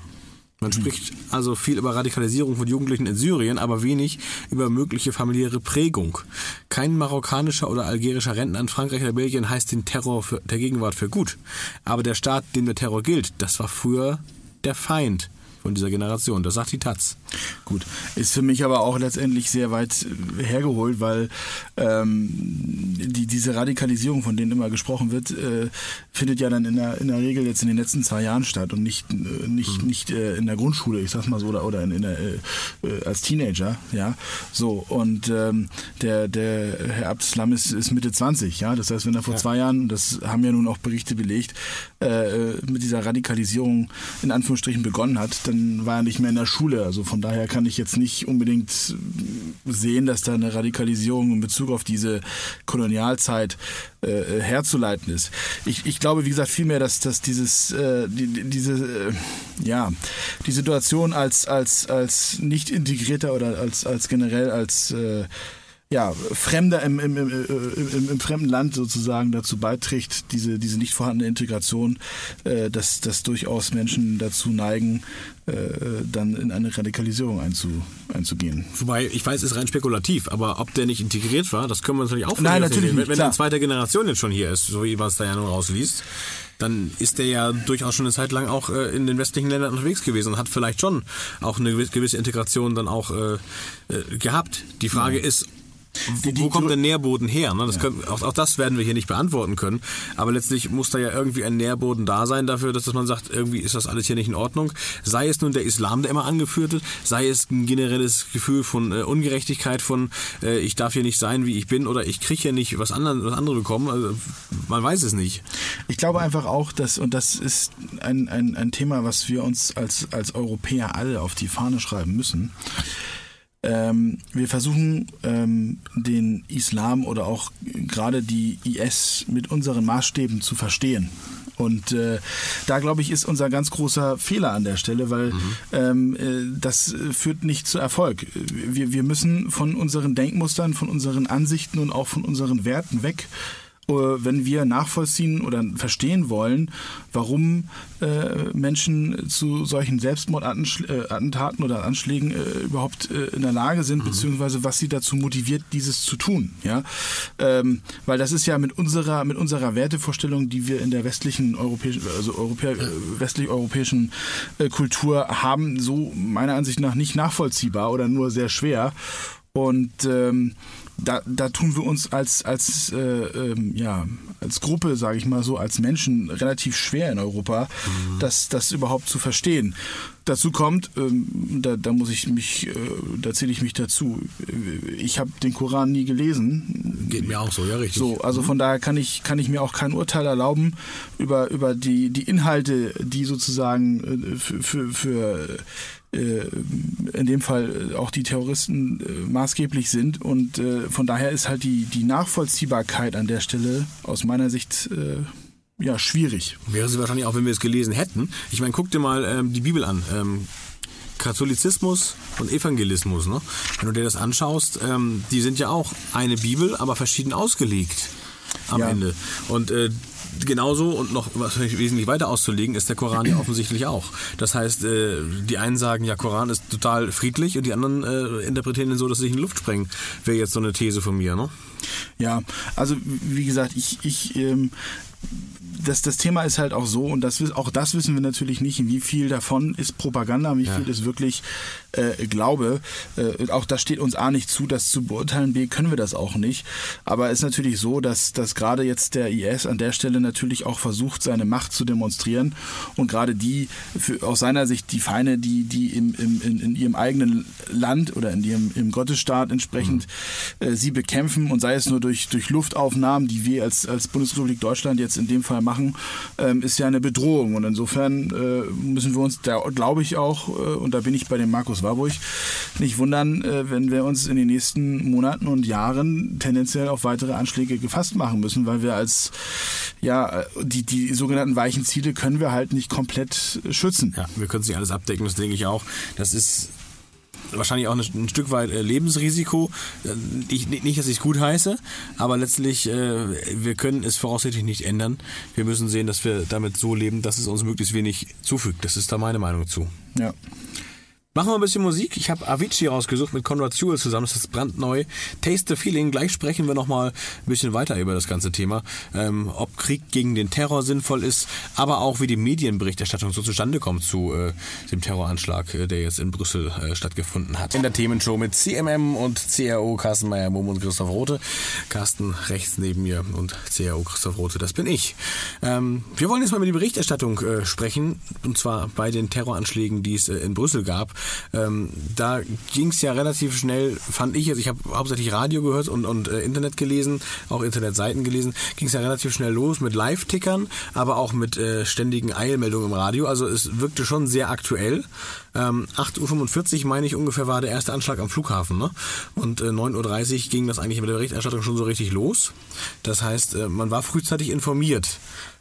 [0.60, 4.18] Man spricht also viel über Radikalisierung von Jugendlichen in Syrien, aber wenig
[4.50, 6.18] über mögliche familiäre Prägung.
[6.68, 10.96] Kein marokkanischer oder algerischer Rentner in Frankreich oder Belgien heißt den Terror für, der Gegenwart
[10.96, 11.38] für gut.
[11.84, 14.18] Aber der Staat, dem der Terror gilt, das war früher
[14.64, 15.30] der Feind
[15.62, 16.42] von dieser Generation.
[16.42, 17.16] Das sagt die Taz.
[17.64, 17.84] Gut,
[18.16, 20.06] ist für mich aber auch letztendlich sehr weit
[20.38, 21.28] äh, hergeholt, weil
[21.76, 25.68] ähm, die, diese Radikalisierung, von denen immer gesprochen wird, äh,
[26.12, 28.72] findet ja dann in der, in der Regel jetzt in den letzten zwei Jahren statt
[28.72, 29.88] und nicht, äh, nicht, mhm.
[29.88, 32.38] nicht äh, in der Grundschule, ich sag's mal so, oder, oder in, in der, äh,
[32.82, 34.16] äh, als Teenager, ja.
[34.52, 35.68] So, und ähm,
[36.00, 38.74] der, der Herr Abdeslam ist, ist Mitte 20, ja.
[38.74, 39.40] Das heißt, wenn er vor ja.
[39.40, 41.54] zwei Jahren, das haben ja nun auch Berichte belegt,
[42.00, 43.90] mit dieser Radikalisierung
[44.22, 46.84] in Anführungsstrichen begonnen hat, dann war er nicht mehr in der Schule.
[46.84, 48.94] Also von daher kann ich jetzt nicht unbedingt
[49.64, 52.20] sehen, dass da eine Radikalisierung in Bezug auf diese
[52.66, 53.56] Kolonialzeit
[54.00, 55.30] äh, herzuleiten ist.
[55.64, 59.12] Ich, ich glaube, wie gesagt, vielmehr, dass, dass dieses, äh, die, diese, äh,
[59.64, 59.92] ja,
[60.46, 65.24] die Situation als, als, als nicht integrierter oder als, als generell als äh,
[65.90, 70.92] ja, Fremder im, im, im, im, im, fremden Land sozusagen dazu beiträgt, diese, diese nicht
[70.92, 71.98] vorhandene Integration,
[72.44, 75.02] äh, dass, dass durchaus Menschen dazu neigen,
[75.46, 75.54] äh,
[76.04, 77.70] dann in eine Radikalisierung einzu,
[78.12, 78.66] einzugehen.
[78.76, 82.02] Wobei, ich weiß, ist rein spekulativ, aber ob der nicht integriert war, das können wir
[82.02, 84.50] uns natürlich auch Nein, natürlich nicht, Wenn, wenn er in zweiter Generation jetzt schon hier
[84.50, 86.04] ist, so wie man es da ja nun rausliest,
[86.58, 89.72] dann ist der ja durchaus schon eine Zeit lang auch äh, in den westlichen Ländern
[89.72, 91.04] unterwegs gewesen und hat vielleicht schon
[91.40, 94.64] auch eine gewisse Integration dann auch äh, äh, gehabt.
[94.82, 95.24] Die Frage ja.
[95.24, 95.46] ist,
[96.22, 97.54] wo, wo kommt der Nährboden her?
[97.54, 97.66] Ne?
[97.66, 97.82] Das ja.
[97.82, 99.80] können, auch, auch das werden wir hier nicht beantworten können.
[100.16, 103.30] Aber letztlich muss da ja irgendwie ein Nährboden da sein dafür, dass, dass man sagt,
[103.30, 104.72] irgendwie ist das alles hier nicht in Ordnung.
[105.02, 108.92] Sei es nun der Islam, der immer angeführt wird, sei es ein generelles Gefühl von
[108.92, 110.10] äh, Ungerechtigkeit, von
[110.42, 112.92] äh, ich darf hier nicht sein, wie ich bin, oder ich kriege hier nicht was,
[112.92, 113.88] anderen, was andere bekommen.
[113.88, 114.16] Also,
[114.68, 115.42] man weiß es nicht.
[115.88, 119.76] Ich glaube einfach auch, dass, und das ist ein, ein, ein Thema, was wir uns
[119.76, 122.52] als, als Europäer alle auf die Fahne schreiben müssen.
[123.62, 130.54] Ähm, wir versuchen ähm, den Islam oder auch gerade die IS mit unseren Maßstäben zu
[130.54, 131.10] verstehen.
[131.56, 132.18] Und äh,
[132.68, 135.56] da glaube ich ist unser ganz großer Fehler an der Stelle, weil mhm.
[135.72, 138.26] ähm, äh, das führt nicht zu Erfolg.
[138.34, 143.26] Wir, wir müssen von unseren Denkmustern, von unseren Ansichten und auch von unseren Werten weg
[143.90, 146.70] wenn wir nachvollziehen oder verstehen wollen,
[147.10, 147.64] warum
[148.02, 154.10] äh, Menschen zu solchen Selbstmordattentaten oder Anschlägen äh, überhaupt äh, in der Lage sind, mhm.
[154.10, 156.50] beziehungsweise was sie dazu motiviert, dieses zu tun.
[156.62, 156.82] Ja?
[157.38, 161.54] Ähm, weil das ist ja mit unserer, mit unserer Wertevorstellung, die wir in der westlichen
[161.54, 164.12] europäischen, also Europä äh, westlich-europäischen
[164.58, 168.92] äh, Kultur haben, so meiner Ansicht nach nicht nachvollziehbar oder nur sehr schwer.
[169.54, 170.54] Und ähm,
[170.98, 174.06] da, da tun wir uns als, als, äh, ähm, ja,
[174.40, 178.18] als Gruppe, sage ich mal so, als Menschen relativ schwer in Europa, mhm.
[178.18, 179.74] das, das überhaupt zu verstehen.
[180.28, 181.26] Dazu kommt, ähm,
[181.62, 182.74] da, da muss ich mich, äh,
[183.16, 184.20] da zähle ich mich dazu.
[184.98, 187.06] Ich habe den Koran nie gelesen.
[187.08, 187.98] Geht mir auch so, ja richtig.
[187.98, 188.44] So, also mhm.
[188.44, 190.74] von daher kann ich kann ich mir auch kein Urteil erlauben
[191.16, 195.56] über über die die Inhalte, die sozusagen äh, für, für, für
[196.12, 196.46] äh,
[197.14, 200.20] in dem Fall auch die Terroristen maßgeblich sind.
[200.20, 200.60] Und
[200.90, 204.90] von daher ist halt die, die Nachvollziehbarkeit an der Stelle aus meiner Sicht
[205.78, 206.56] ja, schwierig.
[206.66, 208.30] Wäre sie wahrscheinlich auch, wenn wir es gelesen hätten.
[208.50, 210.02] Ich meine, guck dir mal ähm, die Bibel an.
[210.12, 210.48] Ähm,
[211.18, 213.40] Katholizismus und Evangelismus, ne?
[213.78, 218.08] Wenn du dir das anschaust, ähm, die sind ja auch eine Bibel, aber verschieden ausgelegt
[218.68, 218.88] am ja.
[218.88, 219.14] Ende.
[219.48, 219.90] Und äh,
[220.44, 224.06] genauso und noch wesentlich weiter auszulegen ist der Koran ja offensichtlich auch.
[224.36, 228.46] Das heißt, äh, die einen sagen, ja, Koran ist total friedlich und die anderen äh,
[228.46, 229.88] interpretieren ihn so, dass sie sich in die Luft sprengen.
[230.24, 231.48] Wäre jetzt so eine These von mir, ne?
[232.18, 232.42] Ja,
[232.76, 234.70] also wie gesagt, ich, ich ähm,
[235.84, 238.86] das, das Thema ist halt auch so, und das, auch das wissen wir natürlich nicht,
[238.86, 240.90] wie viel davon ist Propaganda, wie viel ja.
[240.90, 241.42] ist wirklich
[241.92, 242.80] äh, Glaube.
[243.16, 246.14] Äh, auch das steht uns A nicht zu, das zu beurteilen, B können wir das
[246.14, 246.64] auch nicht.
[247.04, 250.66] Aber es ist natürlich so, dass, dass gerade jetzt der IS an der Stelle natürlich
[250.66, 252.54] auch versucht, seine Macht zu demonstrieren.
[252.96, 256.76] Und gerade die, für, aus seiner Sicht die Feinde, die, die im, im, in, in
[256.76, 260.06] ihrem eigenen Land oder in ihrem im Gottesstaat entsprechend
[260.60, 260.68] mhm.
[260.68, 264.60] äh, sie bekämpfen und sei es nur durch, durch Luftaufnahmen, die wir als, als Bundesrepublik
[264.60, 265.67] Deutschland jetzt in dem Fall machen,
[266.38, 267.54] ähm, ist ja eine Bedrohung.
[267.54, 271.28] Und insofern äh, müssen wir uns da, glaube ich auch, äh, und da bin ich
[271.28, 272.12] bei dem Markus Warburg,
[272.78, 277.32] nicht wundern, äh, wenn wir uns in den nächsten Monaten und Jahren tendenziell auf weitere
[277.32, 279.30] Anschläge gefasst machen müssen, weil wir als
[280.00, 284.14] ja, die, die sogenannten weichen Ziele können wir halt nicht komplett schützen.
[284.16, 285.82] Ja, wir können es nicht alles abdecken, das denke ich auch.
[286.16, 286.68] Das ist
[287.52, 289.70] wahrscheinlich auch ein, Stück weit äh, Lebensrisiko.
[290.04, 290.10] Äh,
[290.48, 291.76] ich, nicht, dass ich es gut heiße,
[292.16, 295.18] aber letztlich, äh, wir können es voraussichtlich nicht ändern.
[295.54, 298.84] Wir müssen sehen, dass wir damit so leben, dass es uns möglichst wenig zufügt.
[298.84, 299.86] Das ist da meine Meinung zu.
[300.18, 300.34] Ja.
[301.38, 302.16] Machen wir ein bisschen Musik.
[302.16, 304.26] Ich habe Avicii rausgesucht mit Conrad Sewell zusammen.
[304.26, 305.04] Das ist brandneu.
[305.40, 306.10] Taste the Feeling.
[306.10, 308.82] Gleich sprechen wir nochmal ein bisschen weiter über das ganze Thema.
[309.14, 311.46] Ähm, ob Krieg gegen den Terror sinnvoll ist,
[311.76, 314.52] aber auch wie die Medienberichterstattung so zustande kommt zu äh,
[314.90, 317.72] dem Terroranschlag, äh, der jetzt in Brüssel äh, stattgefunden hat.
[317.76, 321.38] In der Themenshow mit CMM und CRO, Carsten Meyer, Mum und Christoph Rote.
[321.88, 325.14] Carsten rechts neben mir und CRO Christoph Rote, das bin ich.
[325.62, 328.20] Ähm, wir wollen jetzt mal über die Berichterstattung äh, sprechen.
[328.42, 331.14] Und zwar bei den Terroranschlägen, die es äh, in Brüssel gab.
[331.52, 332.40] Ähm, da
[332.72, 336.28] ging es ja relativ schnell, fand ich jetzt, ich habe hauptsächlich Radio gehört und, und
[336.28, 341.16] äh, Internet gelesen, auch Internetseiten gelesen, ging es ja relativ schnell los mit Live-Tickern, aber
[341.16, 343.26] auch mit äh, ständigen Eilmeldungen im Radio.
[343.26, 345.04] Also es wirkte schon sehr aktuell.
[345.54, 348.78] Ähm, 8.45 Uhr, meine ich, ungefähr war der erste Anschlag am Flughafen.
[348.78, 348.90] Ne?
[349.34, 352.52] Und äh, 9.30 Uhr ging das eigentlich mit der Berichterstattung schon so richtig los.
[353.02, 355.18] Das heißt, äh, man war frühzeitig informiert.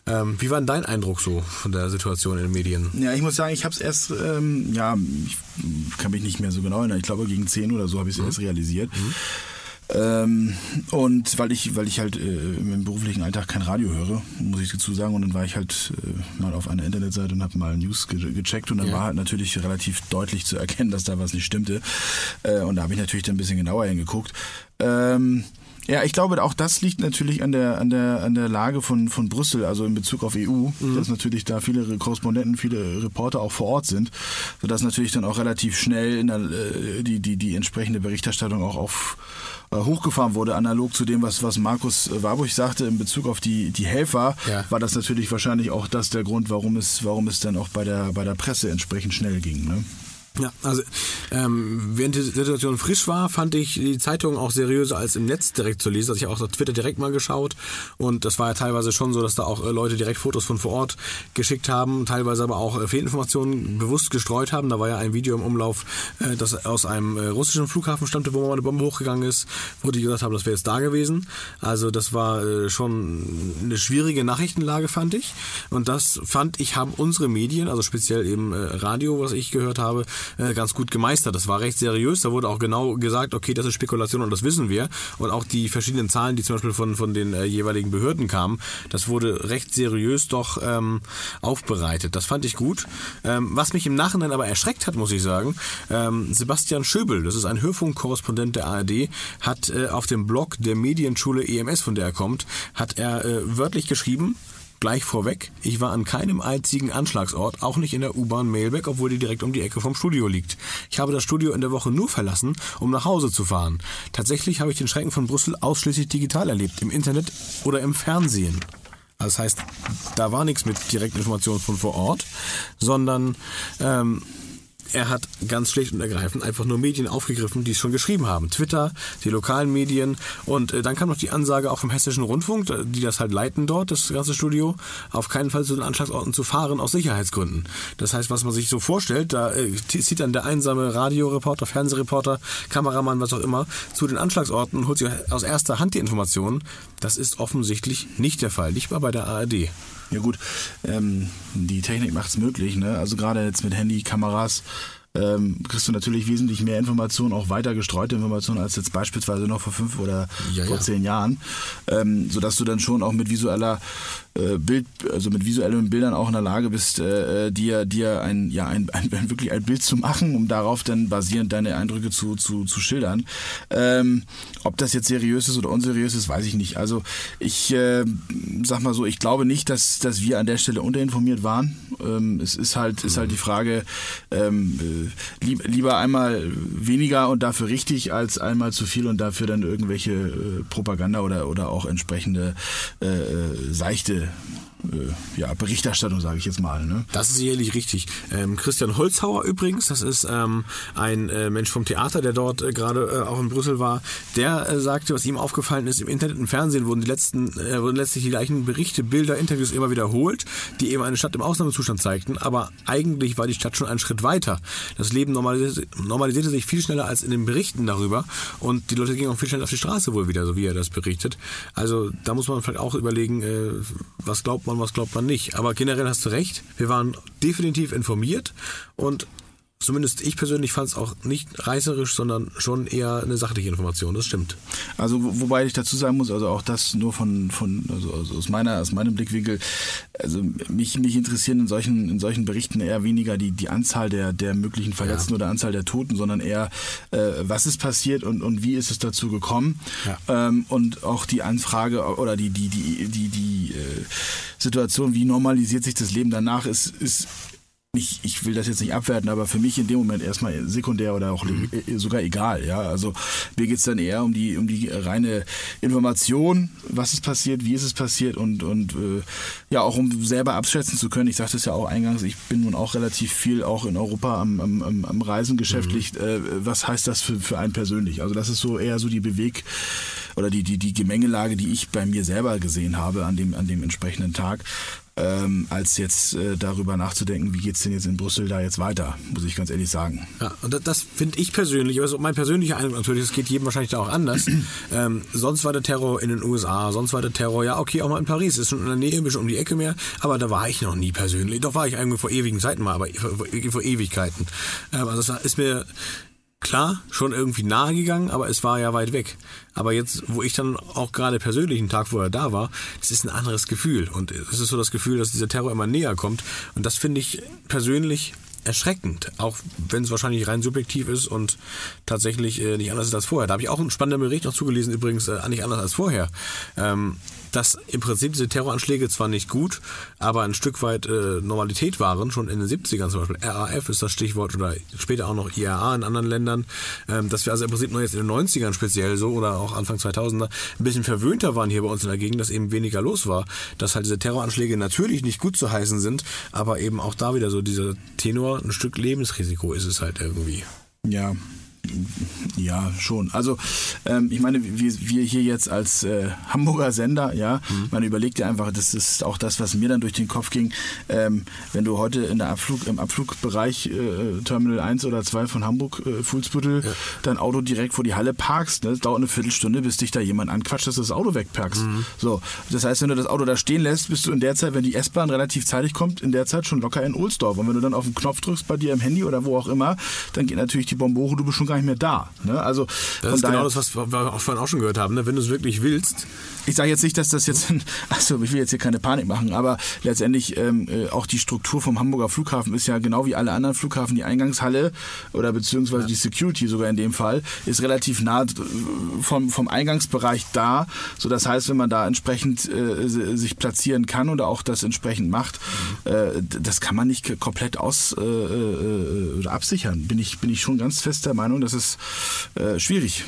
[0.08, 2.90] Ähm, wie war denn dein Eindruck so von der Situation in den Medien?
[3.00, 6.52] Ja, ich muss sagen, ich habe es erst, ähm, ja, ich kann mich nicht mehr
[6.52, 6.98] so genau erinnern.
[6.98, 8.28] Ich glaube, gegen 10 oder so habe ich es mhm.
[8.28, 8.90] erst realisiert.
[8.96, 9.14] Mhm.
[9.90, 10.54] Ähm,
[10.92, 14.72] und weil ich, weil ich halt äh, im beruflichen Alltag kein Radio höre, muss ich
[14.72, 17.78] dazu sagen, und dann war ich halt äh, mal auf einer Internetseite und habe mal
[17.78, 18.94] News ge gecheckt und dann ja.
[18.94, 21.82] war halt natürlich relativ deutlich zu erkennen, dass da was nicht stimmte.
[22.44, 24.34] Äh, und da habe ich natürlich dann ein bisschen genauer hingeguckt.
[24.80, 25.46] Ähm,
[25.88, 29.10] ja, ich glaube, auch das liegt natürlich an der, an der, an der Lage von,
[29.10, 30.96] von Brüssel, also in Bezug auf EU, mhm.
[30.96, 34.12] dass natürlich da viele Korrespondenten, viele Reporter auch vor Ort sind,
[34.62, 38.76] sodass natürlich dann auch relativ schnell in der, äh, die, die, die entsprechende Berichterstattung auch
[38.76, 39.18] auf,
[39.72, 43.40] äh, hochgefahren wurde, analog zu dem, was, was Markus äh, Warburg sagte in Bezug auf
[43.40, 44.66] die, die Helfer, Ja.
[44.70, 47.84] war das natürlich wahrscheinlich auch das der Grund, warum es, warum es dann auch bei
[47.84, 49.66] der, bei der Presse entsprechend schnell ging.
[49.66, 49.84] Ne?
[50.40, 50.84] Ja, also
[51.32, 55.52] ähm, während die Situation frisch war, fand ich die Zeitung auch seriöser als im Netz
[55.54, 56.12] direkt zu lesen.
[56.12, 57.56] Also ich habe auch auf Twitter direkt mal geschaut
[57.98, 60.58] und das war ja teilweise schon so, dass da auch äh, Leute direkt Fotos von
[60.58, 60.98] vor Ort
[61.34, 64.70] geschickt haben, teilweise aber auch äh, Fehlinformationen bewusst gestreut haben.
[64.70, 65.86] Da war ja ein Video im Umlauf,
[66.20, 69.48] äh, das aus einem äh, russischen Flughafen stammte, wo mal eine Bombe hochgegangen ist,
[69.82, 71.28] wo die gesagt haben, das wäre jetzt da gewesen.
[71.62, 75.34] Also das war schon eine schwierige Nachrichtenlage, fand ich.
[75.70, 80.06] Und das fand ich, haben unsere Medien, also speziell eben Radio, was ich gehört habe,
[80.38, 81.36] äh, ganz gut gemeistert.
[81.36, 82.22] Das war recht seriös.
[82.22, 84.90] Da wurde auch genau gesagt, okay, das ist Spekulation und das wissen wir.
[85.18, 88.60] Und auch die verschiedenen Zahlen, die zum Beispiel von, von den äh, jeweiligen Behörden kamen,
[88.90, 91.02] das wurde recht seriös doch ähm,
[91.42, 92.16] aufbereitet.
[92.16, 92.86] Das fand ich gut.
[93.24, 95.56] Ähm, was mich im Nachhinein aber erschreckt hat, muss ich sagen,
[95.90, 99.10] ähm, Sebastian Schöbel, das ist ein Hörfunkkorrespondent der ARD,
[99.42, 103.58] hat äh, auf dem Blog der Medienschule EMS, von der er kommt, hat er äh,
[103.58, 104.36] wörtlich geschrieben,
[104.80, 109.10] Gleich vorweg, ich war an keinem einzigen Anschlagsort, auch nicht in der U-Bahn Mailback, obwohl
[109.10, 110.56] die direkt um die Ecke vom Studio liegt.
[110.92, 113.80] Ich habe das Studio in der Woche nur verlassen, um nach Hause zu fahren.
[114.12, 117.32] Tatsächlich habe ich den Schrecken von Brüssel ausschließlich digital erlebt, im Internet
[117.64, 118.60] oder im Fernsehen.
[119.18, 119.58] Das heißt,
[120.16, 122.26] da war nichts mit direkten Informationen von vor Ort,
[122.78, 123.36] sondern
[123.80, 124.22] ähm,
[124.94, 128.50] er hat ganz schlicht und ergreifend einfach nur Medien aufgegriffen, die es schon geschrieben haben.
[128.50, 128.92] Twitter,
[129.24, 133.02] die lokalen Medien und äh, dann kam noch die Ansage auch vom Hessischen Rundfunk, die
[133.02, 134.76] das halt leiten dort, das ganze Studio,
[135.12, 137.66] auf keinen Fall zu den Anschlagsorten zu fahren aus Sicherheitsgründen.
[137.98, 142.40] Das heißt, was man sich so vorstellt, da äh, zieht dann der einsame Radioreporter, Fernsehreporter,
[142.70, 146.64] Kameramann, was auch immer, zu den Anschlagsorten und holt sich aus erster Hand die Informationen.
[147.00, 149.70] Das ist offensichtlich nicht der Fall, nicht mal bei der ARD.
[150.10, 150.40] Ja gut,
[150.86, 152.76] ähm, die Technik macht es möglich.
[152.78, 152.98] Ne?
[152.98, 154.64] Also gerade jetzt mit Handy, Kameras
[155.18, 159.62] ähm, kriegst du natürlich wesentlich mehr Informationen, auch weiter gestreute Informationen als jetzt beispielsweise noch
[159.62, 160.82] vor fünf oder Ja, vor ja.
[160.82, 161.38] zehn Jahren,
[161.88, 163.80] ähm, sodass du dann schon auch mit visueller
[164.36, 168.22] äh, Bild, also mit visuellen Bildern auch in der Lage bist, äh, äh, dir, dir
[168.22, 172.10] ein, ja, ein, ein, wirklich ein Bild zu machen, um darauf dann basierend deine Eindrücke
[172.10, 173.26] zu, zu, zu schildern.
[173.70, 174.24] Ähm,
[174.64, 176.78] ob das jetzt seriös ist oder unseriös ist, weiß ich nicht.
[176.78, 177.04] Also
[177.40, 178.06] ich äh,
[178.64, 181.76] sag mal so, ich glaube nicht, dass, dass wir an der Stelle unterinformiert waren.
[182.00, 183.84] Ähm, es ist halt, ist halt die Frage,
[184.32, 185.07] ähm, äh,
[185.42, 190.12] lieb, lieber einmal weniger und dafür richtig, als einmal zu viel und dafür dann irgendwelche
[190.12, 192.56] äh, Propaganda oder, oder auch entsprechende
[193.02, 194.30] äh, äh, seichte
[194.94, 196.86] äh, ja, Berichterstattung, sage ich jetzt mal.
[196.86, 197.06] Ne?
[197.12, 198.08] Das ist sicherlich richtig.
[198.32, 202.72] Ähm, Christian Holzhauer übrigens, das ist ähm, ein äh, Mensch vom Theater, der dort äh,
[202.72, 204.02] gerade äh, auch in Brüssel war,
[204.36, 207.82] der äh, sagte, was ihm aufgefallen ist, im Internet und Fernsehen wurden die letzten, äh,
[207.82, 210.46] wurden letztlich die gleichen Berichte, Bilder, Interviews immer wiederholt,
[210.80, 214.24] die eben eine Stadt im Ausnahmezustand zeigten, aber eigentlich war die Stadt schon einen Schritt
[214.24, 214.60] weiter.
[214.98, 218.26] Das Leben normalisierte, normalisierte sich viel schneller als in den Berichten darüber
[218.60, 220.74] und die Leute gingen auch viel schneller auf die Straße wohl wieder, so wie er
[220.74, 221.38] das berichtet.
[221.74, 223.44] Also da muss man vielleicht auch überlegen,
[224.18, 225.56] was glaubt man, was glaubt man nicht.
[225.56, 228.54] Aber generell hast du recht, wir waren definitiv informiert
[228.96, 229.28] und
[229.80, 234.26] zumindest ich persönlich fand es auch nicht reißerisch, sondern schon eher eine sachliche Information, das
[234.26, 234.58] stimmt.
[234.98, 238.36] Also wo- wobei ich dazu sagen muss, also auch das nur von von also, also
[238.36, 239.60] aus meiner aus meinem Blickwinkel,
[240.20, 244.34] also mich mich interessieren in solchen in solchen Berichten eher weniger die die Anzahl der
[244.34, 246.70] der möglichen Verletzten oder Anzahl der Toten, sondern eher
[247.12, 250.48] äh, was ist passiert und und wie ist es dazu gekommen Ja.
[250.48, 254.04] ähm, und auch die Anfrage oder die die die die die äh,
[254.58, 257.28] Situation, wie normalisiert sich das Leben danach, ist ist
[257.98, 261.14] ich, ich will das jetzt nicht abwerten, aber für mich in dem Moment erstmal sekundär
[261.16, 261.70] oder auch Mhm.
[261.98, 262.66] sogar egal.
[262.66, 263.14] Ja, also
[263.58, 265.46] mir geht's dann eher um die um die reine
[265.82, 269.22] Information, was ist passiert, wie ist es passiert und und äh,
[269.70, 271.30] ja auch um selber abschätzen zu können.
[271.30, 274.42] Ich sagte es ja auch eingangs, ich bin nun auch relativ viel auch in Europa
[274.42, 276.14] am, am, am, am Reisen geschäftlich.
[276.14, 276.20] Mhm.
[276.20, 278.22] Äh, was heißt das für für einen persönlich?
[278.22, 279.64] Also das ist so eher so die Beweg
[280.36, 283.68] oder die die die Gemengelage, die ich bei mir selber gesehen habe an dem an
[283.68, 284.64] dem entsprechenden Tag
[285.18, 289.18] ähm, als jetzt äh, darüber nachzudenken, wie geht's denn jetzt in Brüssel da jetzt weiter,
[289.34, 290.28] muss ich ganz ehrlich sagen.
[290.40, 293.66] Ja, und das, das finde ich persönlich, also mein persönlicher Eindruck natürlich, das geht jedem
[293.66, 294.46] wahrscheinlich da auch anders.
[294.94, 298.10] ähm, sonst war der Terror in den USA, sonst war der Terror, ja, okay, auch
[298.10, 300.38] mal in Paris, ist schon in der Nähe, ein bisschen um die Ecke mehr, aber
[300.38, 301.62] da war ich noch nie persönlich.
[301.62, 304.46] Doch war ich irgendwie vor ewigen Zeiten mal, aber vor, vor, vor Ewigkeiten.
[304.94, 305.86] Ähm, also das war, ist mir
[306.68, 309.38] klar schon irgendwie nahe gegangen, aber es war ja weit weg.
[309.74, 313.24] Aber jetzt, wo ich dann auch gerade persönlich einen Tag vorher da war, das ist
[313.24, 314.10] ein anderes Gefühl.
[314.10, 316.44] Und es ist so das Gefühl, dass dieser Terror immer näher kommt.
[316.76, 318.34] Und das finde ich persönlich
[318.68, 319.58] erschreckend, auch
[319.90, 321.58] wenn es wahrscheinlich rein subjektiv ist und
[322.06, 323.48] tatsächlich äh, nicht anders ist als vorher.
[323.48, 326.30] Da habe ich auch einen spannenden Bericht noch zugelesen, übrigens äh, nicht anders als vorher.
[326.76, 327.18] Ähm,
[327.58, 329.82] dass im Prinzip diese Terroranschläge zwar nicht gut,
[330.20, 333.38] aber ein Stück weit äh, Normalität waren, schon in den 70ern zum Beispiel.
[333.42, 336.66] RAF ist das Stichwort oder später auch noch IRA in anderen Ländern,
[337.10, 339.76] ähm, dass wir also im Prinzip nur jetzt in den 90ern speziell so oder auch
[339.76, 343.02] Anfang 2000er ein bisschen verwöhnter waren hier bei uns in der Gegend, dass eben weniger
[343.02, 343.46] los war,
[343.80, 347.50] dass halt diese Terroranschläge natürlich nicht gut zu heißen sind, aber eben auch da wieder
[347.50, 350.64] so dieser Tenor, ein Stück Lebensrisiko ist es halt irgendwie.
[351.08, 351.36] Ja,
[352.56, 353.30] ja, schon.
[353.32, 353.58] Also
[354.06, 357.88] ähm, ich meine, wir, wir hier jetzt als äh, Hamburger Sender, ja, mhm.
[357.92, 360.74] man überlegt ja einfach, das ist auch das, was mir dann durch den Kopf ging,
[361.10, 365.66] ähm, wenn du heute in der Abflug, im Abflugbereich äh, Terminal 1 oder 2 von
[365.66, 366.92] Hamburg, äh, Fuhlsbüttel, ja.
[367.24, 370.20] dein Auto direkt vor die Halle parkst, ne, das dauert eine Viertelstunde, bis dich da
[370.20, 371.84] jemand anquatscht, dass du das Auto wegpackst.
[371.84, 372.06] Mhm.
[372.18, 374.74] So, das heißt, wenn du das Auto da stehen lässt, bist du in der Zeit,
[374.74, 377.58] wenn die S-Bahn relativ zeitig kommt, in der Zeit schon locker in Ohlsdorf.
[377.58, 379.68] Und wenn du dann auf den Knopf drückst bei dir im Handy oder wo auch
[379.68, 379.98] immer,
[380.34, 382.30] dann geht natürlich die Bombore, du bist schon gar nicht mehr da.
[382.44, 382.62] Ne?
[382.62, 382.88] Also
[383.22, 385.16] das ist genau das, was wir auch vorhin auch schon gehört haben.
[385.16, 385.26] Ne?
[385.26, 386.28] Wenn du es wirklich willst.
[386.66, 387.74] Ich sage jetzt nicht, dass das jetzt,
[388.10, 391.82] achso, ich will jetzt hier keine Panik machen, aber letztendlich ähm, äh, auch die Struktur
[391.82, 394.92] vom Hamburger Flughafen ist ja genau wie alle anderen Flughafen, die Eingangshalle
[395.32, 396.08] oder beziehungsweise ja.
[396.08, 398.48] die Security sogar in dem Fall, ist relativ nah äh,
[399.22, 400.88] vom, vom Eingangsbereich da.
[401.18, 405.30] So das heißt, wenn man da entsprechend äh, sich platzieren kann oder auch das entsprechend
[405.30, 405.60] macht,
[406.06, 406.12] mhm.
[406.12, 410.08] äh, das kann man nicht komplett aus äh, äh, oder absichern.
[410.08, 411.98] Bin ich, bin ich schon ganz fest der Meinung, dass es
[412.56, 413.26] äh, schwierig.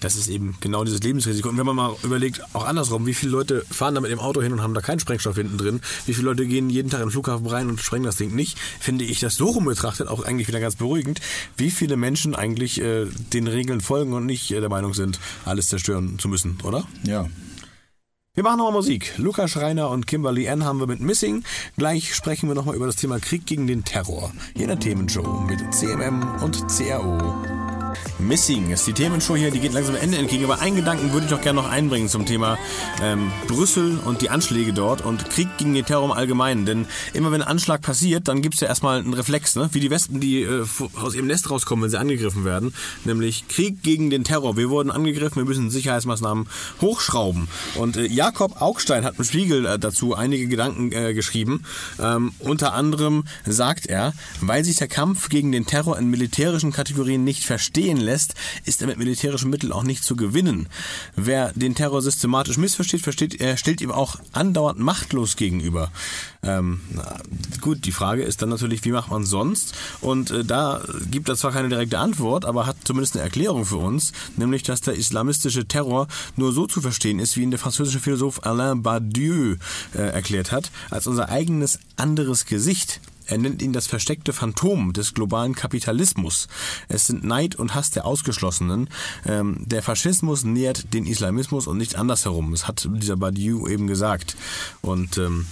[0.00, 1.48] Das ist eben genau dieses Lebensrisiko.
[1.48, 4.42] Und wenn man mal überlegt, auch andersrum, wie viele Leute fahren da mit dem Auto
[4.42, 7.06] hin und haben da keinen Sprengstoff hinten drin, wie viele Leute gehen jeden Tag in
[7.06, 10.22] den Flughafen rein und sprengen das Ding nicht, finde ich das so rum betrachtet auch
[10.22, 11.20] eigentlich wieder ganz beruhigend,
[11.56, 15.68] wie viele Menschen eigentlich äh, den Regeln folgen und nicht äh, der Meinung sind, alles
[15.68, 16.86] zerstören zu müssen, oder?
[17.04, 17.28] Ja,
[18.34, 19.14] wir machen nochmal Musik.
[19.16, 21.42] Lukas Schreiner und Kimberly Ann haben wir mit Missing.
[21.78, 24.30] Gleich sprechen wir nochmal über das Thema Krieg gegen den Terror.
[24.52, 27.75] Hier in der Themenshow mit CMM und CRO.
[28.18, 30.44] Missing ist die Themenshow hier, die geht langsam Ende entgegen.
[30.44, 32.58] Aber einen Gedanken würde ich doch gerne noch einbringen zum Thema
[33.02, 36.64] ähm, Brüssel und die Anschläge dort und Krieg gegen den Terror im Allgemeinen.
[36.66, 39.68] Denn immer wenn ein Anschlag passiert, dann gibt es ja erstmal einen Reflex, ne?
[39.72, 42.74] wie die Wespen, die äh, aus ihrem Nest rauskommen, wenn sie angegriffen werden.
[43.04, 44.56] Nämlich Krieg gegen den Terror.
[44.56, 46.48] Wir wurden angegriffen, wir müssen Sicherheitsmaßnahmen
[46.80, 47.48] hochschrauben.
[47.74, 51.64] Und äh, Jakob Augstein hat im Spiegel äh, dazu einige Gedanken äh, geschrieben.
[52.00, 57.24] Ähm, unter anderem sagt er, weil sich der Kampf gegen den Terror in militärischen Kategorien
[57.24, 57.44] nicht
[57.86, 60.68] verstehen lässt, ist er mit militärischen Mitteln auch nicht zu gewinnen.
[61.14, 65.92] Wer den Terror systematisch missversteht, versteht, er stellt ihm auch andauernd machtlos gegenüber.
[66.42, 67.18] Ähm, na,
[67.60, 69.74] gut, die Frage ist dann natürlich, wie macht man sonst?
[70.00, 73.76] Und äh, da gibt er zwar keine direkte Antwort, aber hat zumindest eine Erklärung für
[73.76, 78.00] uns, nämlich, dass der islamistische Terror nur so zu verstehen ist, wie ihn der französische
[78.00, 79.56] Philosoph Alain Badiou
[79.94, 83.00] äh, erklärt hat, als unser eigenes anderes Gesicht.
[83.26, 86.48] Er nennt ihn das versteckte Phantom des globalen Kapitalismus.
[86.88, 88.88] Es sind Neid und Hass der Ausgeschlossenen.
[89.26, 92.50] Ähm, der Faschismus nähert den Islamismus und nicht andersherum.
[92.52, 94.36] Das hat dieser Badiou eben gesagt.
[94.82, 95.46] Und ähm,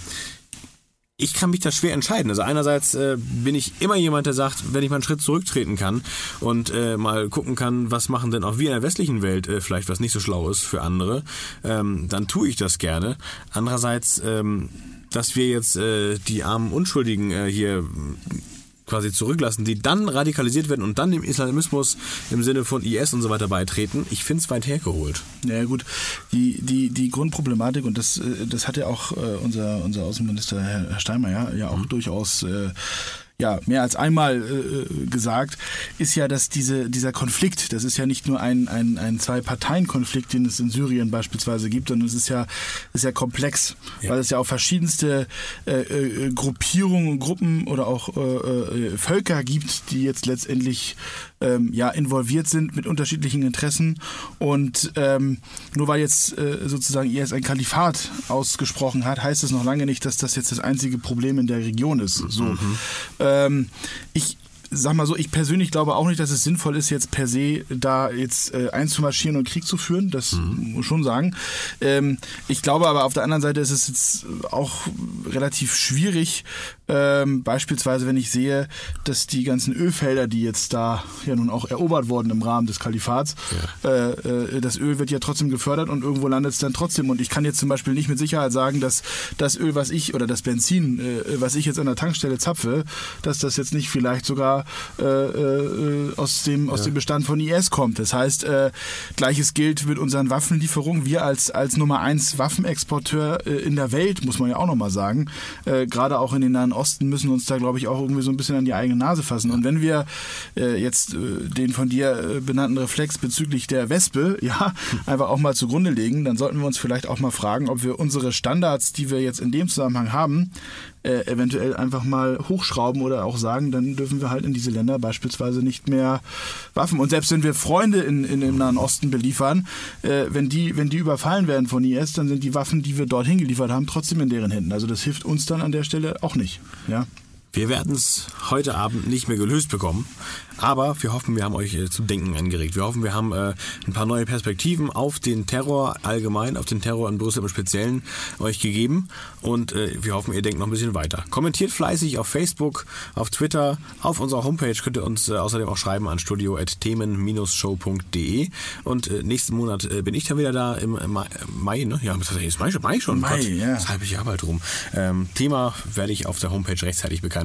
[1.17, 2.29] ich kann mich da schwer entscheiden.
[2.29, 5.77] Also einerseits äh, bin ich immer jemand, der sagt, wenn ich mal einen Schritt zurücktreten
[5.77, 6.03] kann
[6.41, 9.61] und äh, mal gucken kann, was machen denn auch wir in der westlichen Welt äh,
[9.61, 11.23] vielleicht was nicht so schlau ist für andere,
[11.63, 13.17] ähm, dann tue ich das gerne.
[13.51, 14.69] Andererseits ähm,
[15.15, 17.83] dass wir jetzt äh, die armen Unschuldigen äh, hier
[18.85, 21.97] quasi zurücklassen, die dann radikalisiert werden und dann dem Islamismus
[22.29, 24.05] im Sinne von IS und so weiter beitreten.
[24.11, 25.23] Ich finde es weit hergeholt.
[25.43, 25.85] Ja gut,
[26.31, 30.61] die, die, die Grundproblematik, und das, äh, das hat ja auch äh, unser, unser Außenminister
[30.61, 31.89] Herr Steinmeier ja auch mhm.
[31.89, 32.69] durchaus äh,
[33.39, 35.57] ja, mehr als einmal äh, gesagt,
[35.97, 40.31] ist ja, dass diese, dieser Konflikt, das ist ja nicht nur ein, ein, ein Zwei-Parteien-Konflikt,
[40.31, 42.47] den es in Syrien beispielsweise gibt, sondern es ist ja,
[42.93, 44.11] ist ja komplex, ja.
[44.11, 45.27] weil es ja auch verschiedenste
[45.65, 50.95] äh, äh, Gruppierungen, Gruppen oder auch äh, äh, Völker gibt, die jetzt letztendlich
[51.41, 53.99] ähm, ja, involviert sind mit unterschiedlichen Interessen.
[54.39, 55.39] Und ähm,
[55.75, 60.05] nur weil jetzt äh, sozusagen IS ein Kalifat ausgesprochen hat, heißt es noch lange nicht,
[60.05, 62.15] dass das jetzt das einzige Problem in der Region ist.
[62.15, 62.43] So.
[62.43, 62.77] Mhm.
[63.19, 63.69] Ähm,
[64.13, 64.37] ich
[64.75, 67.65] sag mal so, ich persönlich glaube auch nicht, dass es sinnvoll ist, jetzt per se
[67.69, 70.11] da jetzt äh, einzumarschieren und Krieg zu führen.
[70.11, 70.73] Das mhm.
[70.73, 71.35] muss schon sagen.
[71.81, 74.87] Ähm, ich glaube aber auf der anderen Seite ist es jetzt auch
[75.27, 76.43] relativ schwierig,
[76.87, 78.67] ähm, beispielsweise wenn ich sehe,
[79.05, 82.79] dass die ganzen Ölfelder, die jetzt da ja nun auch erobert wurden im Rahmen des
[82.79, 83.35] Kalifats,
[83.83, 83.89] ja.
[83.89, 87.09] äh, äh, das Öl wird ja trotzdem gefördert und irgendwo landet es dann trotzdem.
[87.09, 89.01] Und ich kann jetzt zum Beispiel nicht mit Sicherheit sagen, dass
[89.37, 92.83] das Öl, was ich oder das Benzin, äh, was ich jetzt an der Tankstelle zapfe,
[93.23, 94.64] dass das jetzt nicht vielleicht sogar
[94.99, 97.99] äh, äh, aus, dem, aus dem Bestand von IS kommt.
[97.99, 98.71] Das heißt, äh,
[99.15, 101.05] gleiches gilt mit unseren Waffenlieferungen.
[101.05, 104.89] Wir als, als Nummer eins Waffenexporteur äh, in der Welt, muss man ja auch nochmal
[104.89, 105.27] sagen,
[105.65, 108.31] äh, gerade auch in den Nahen Osten müssen uns da, glaube ich, auch irgendwie so
[108.31, 109.51] ein bisschen an die eigene Nase fassen.
[109.51, 110.05] Und wenn wir
[110.55, 111.17] äh, jetzt äh,
[111.49, 114.73] den von dir äh, benannten Reflex bezüglich der Wespe, ja,
[115.05, 117.99] einfach auch mal zugrunde legen, dann sollten wir uns vielleicht auch mal fragen, ob wir
[117.99, 120.51] unsere Standards, die wir jetzt in dem Zusammenhang haben,
[121.05, 124.97] äh, eventuell einfach mal hochschrauben oder auch sagen, dann dürfen wir halt in diese Länder
[124.99, 126.21] beispielsweise nicht mehr
[126.73, 126.99] Waffen.
[126.99, 129.67] Und selbst wenn wir Freunde in, in im Nahen Osten beliefern,
[130.01, 133.05] äh, wenn, die, wenn die überfallen werden von IS, dann sind die Waffen, die wir
[133.05, 134.71] dorthin geliefert haben, trotzdem in deren Händen.
[134.71, 136.59] Also das hilft uns dann an der Stelle auch nicht.
[136.87, 137.05] Ja.
[137.55, 140.05] Wir werden es heute Abend nicht mehr gelöst bekommen,
[140.57, 142.75] aber wir hoffen, wir haben euch äh, zu denken angeregt.
[142.75, 143.53] Wir hoffen, wir haben äh,
[143.87, 148.03] ein paar neue Perspektiven auf den Terror allgemein, auf den Terror in Brüssel im Speziellen
[148.39, 149.07] euch gegeben
[149.41, 151.23] und äh, wir hoffen, ihr denkt noch ein bisschen weiter.
[151.29, 155.77] Kommentiert fleißig auf Facebook, auf Twitter, auf unserer Homepage könnt ihr uns äh, außerdem auch
[155.77, 158.49] schreiben an studio.themen-show.de
[158.83, 162.01] und äh, nächsten Monat äh, bin ich dann wieder da im Mai, Mai ne?
[162.03, 163.21] Ja, ist Mai, Mai schon.
[163.21, 163.75] Mai, Gott, ja.
[163.75, 164.59] Das halbe Jahr bald rum.
[164.93, 167.44] Ähm, Thema werde ich auf der Homepage rechtzeitig bekannt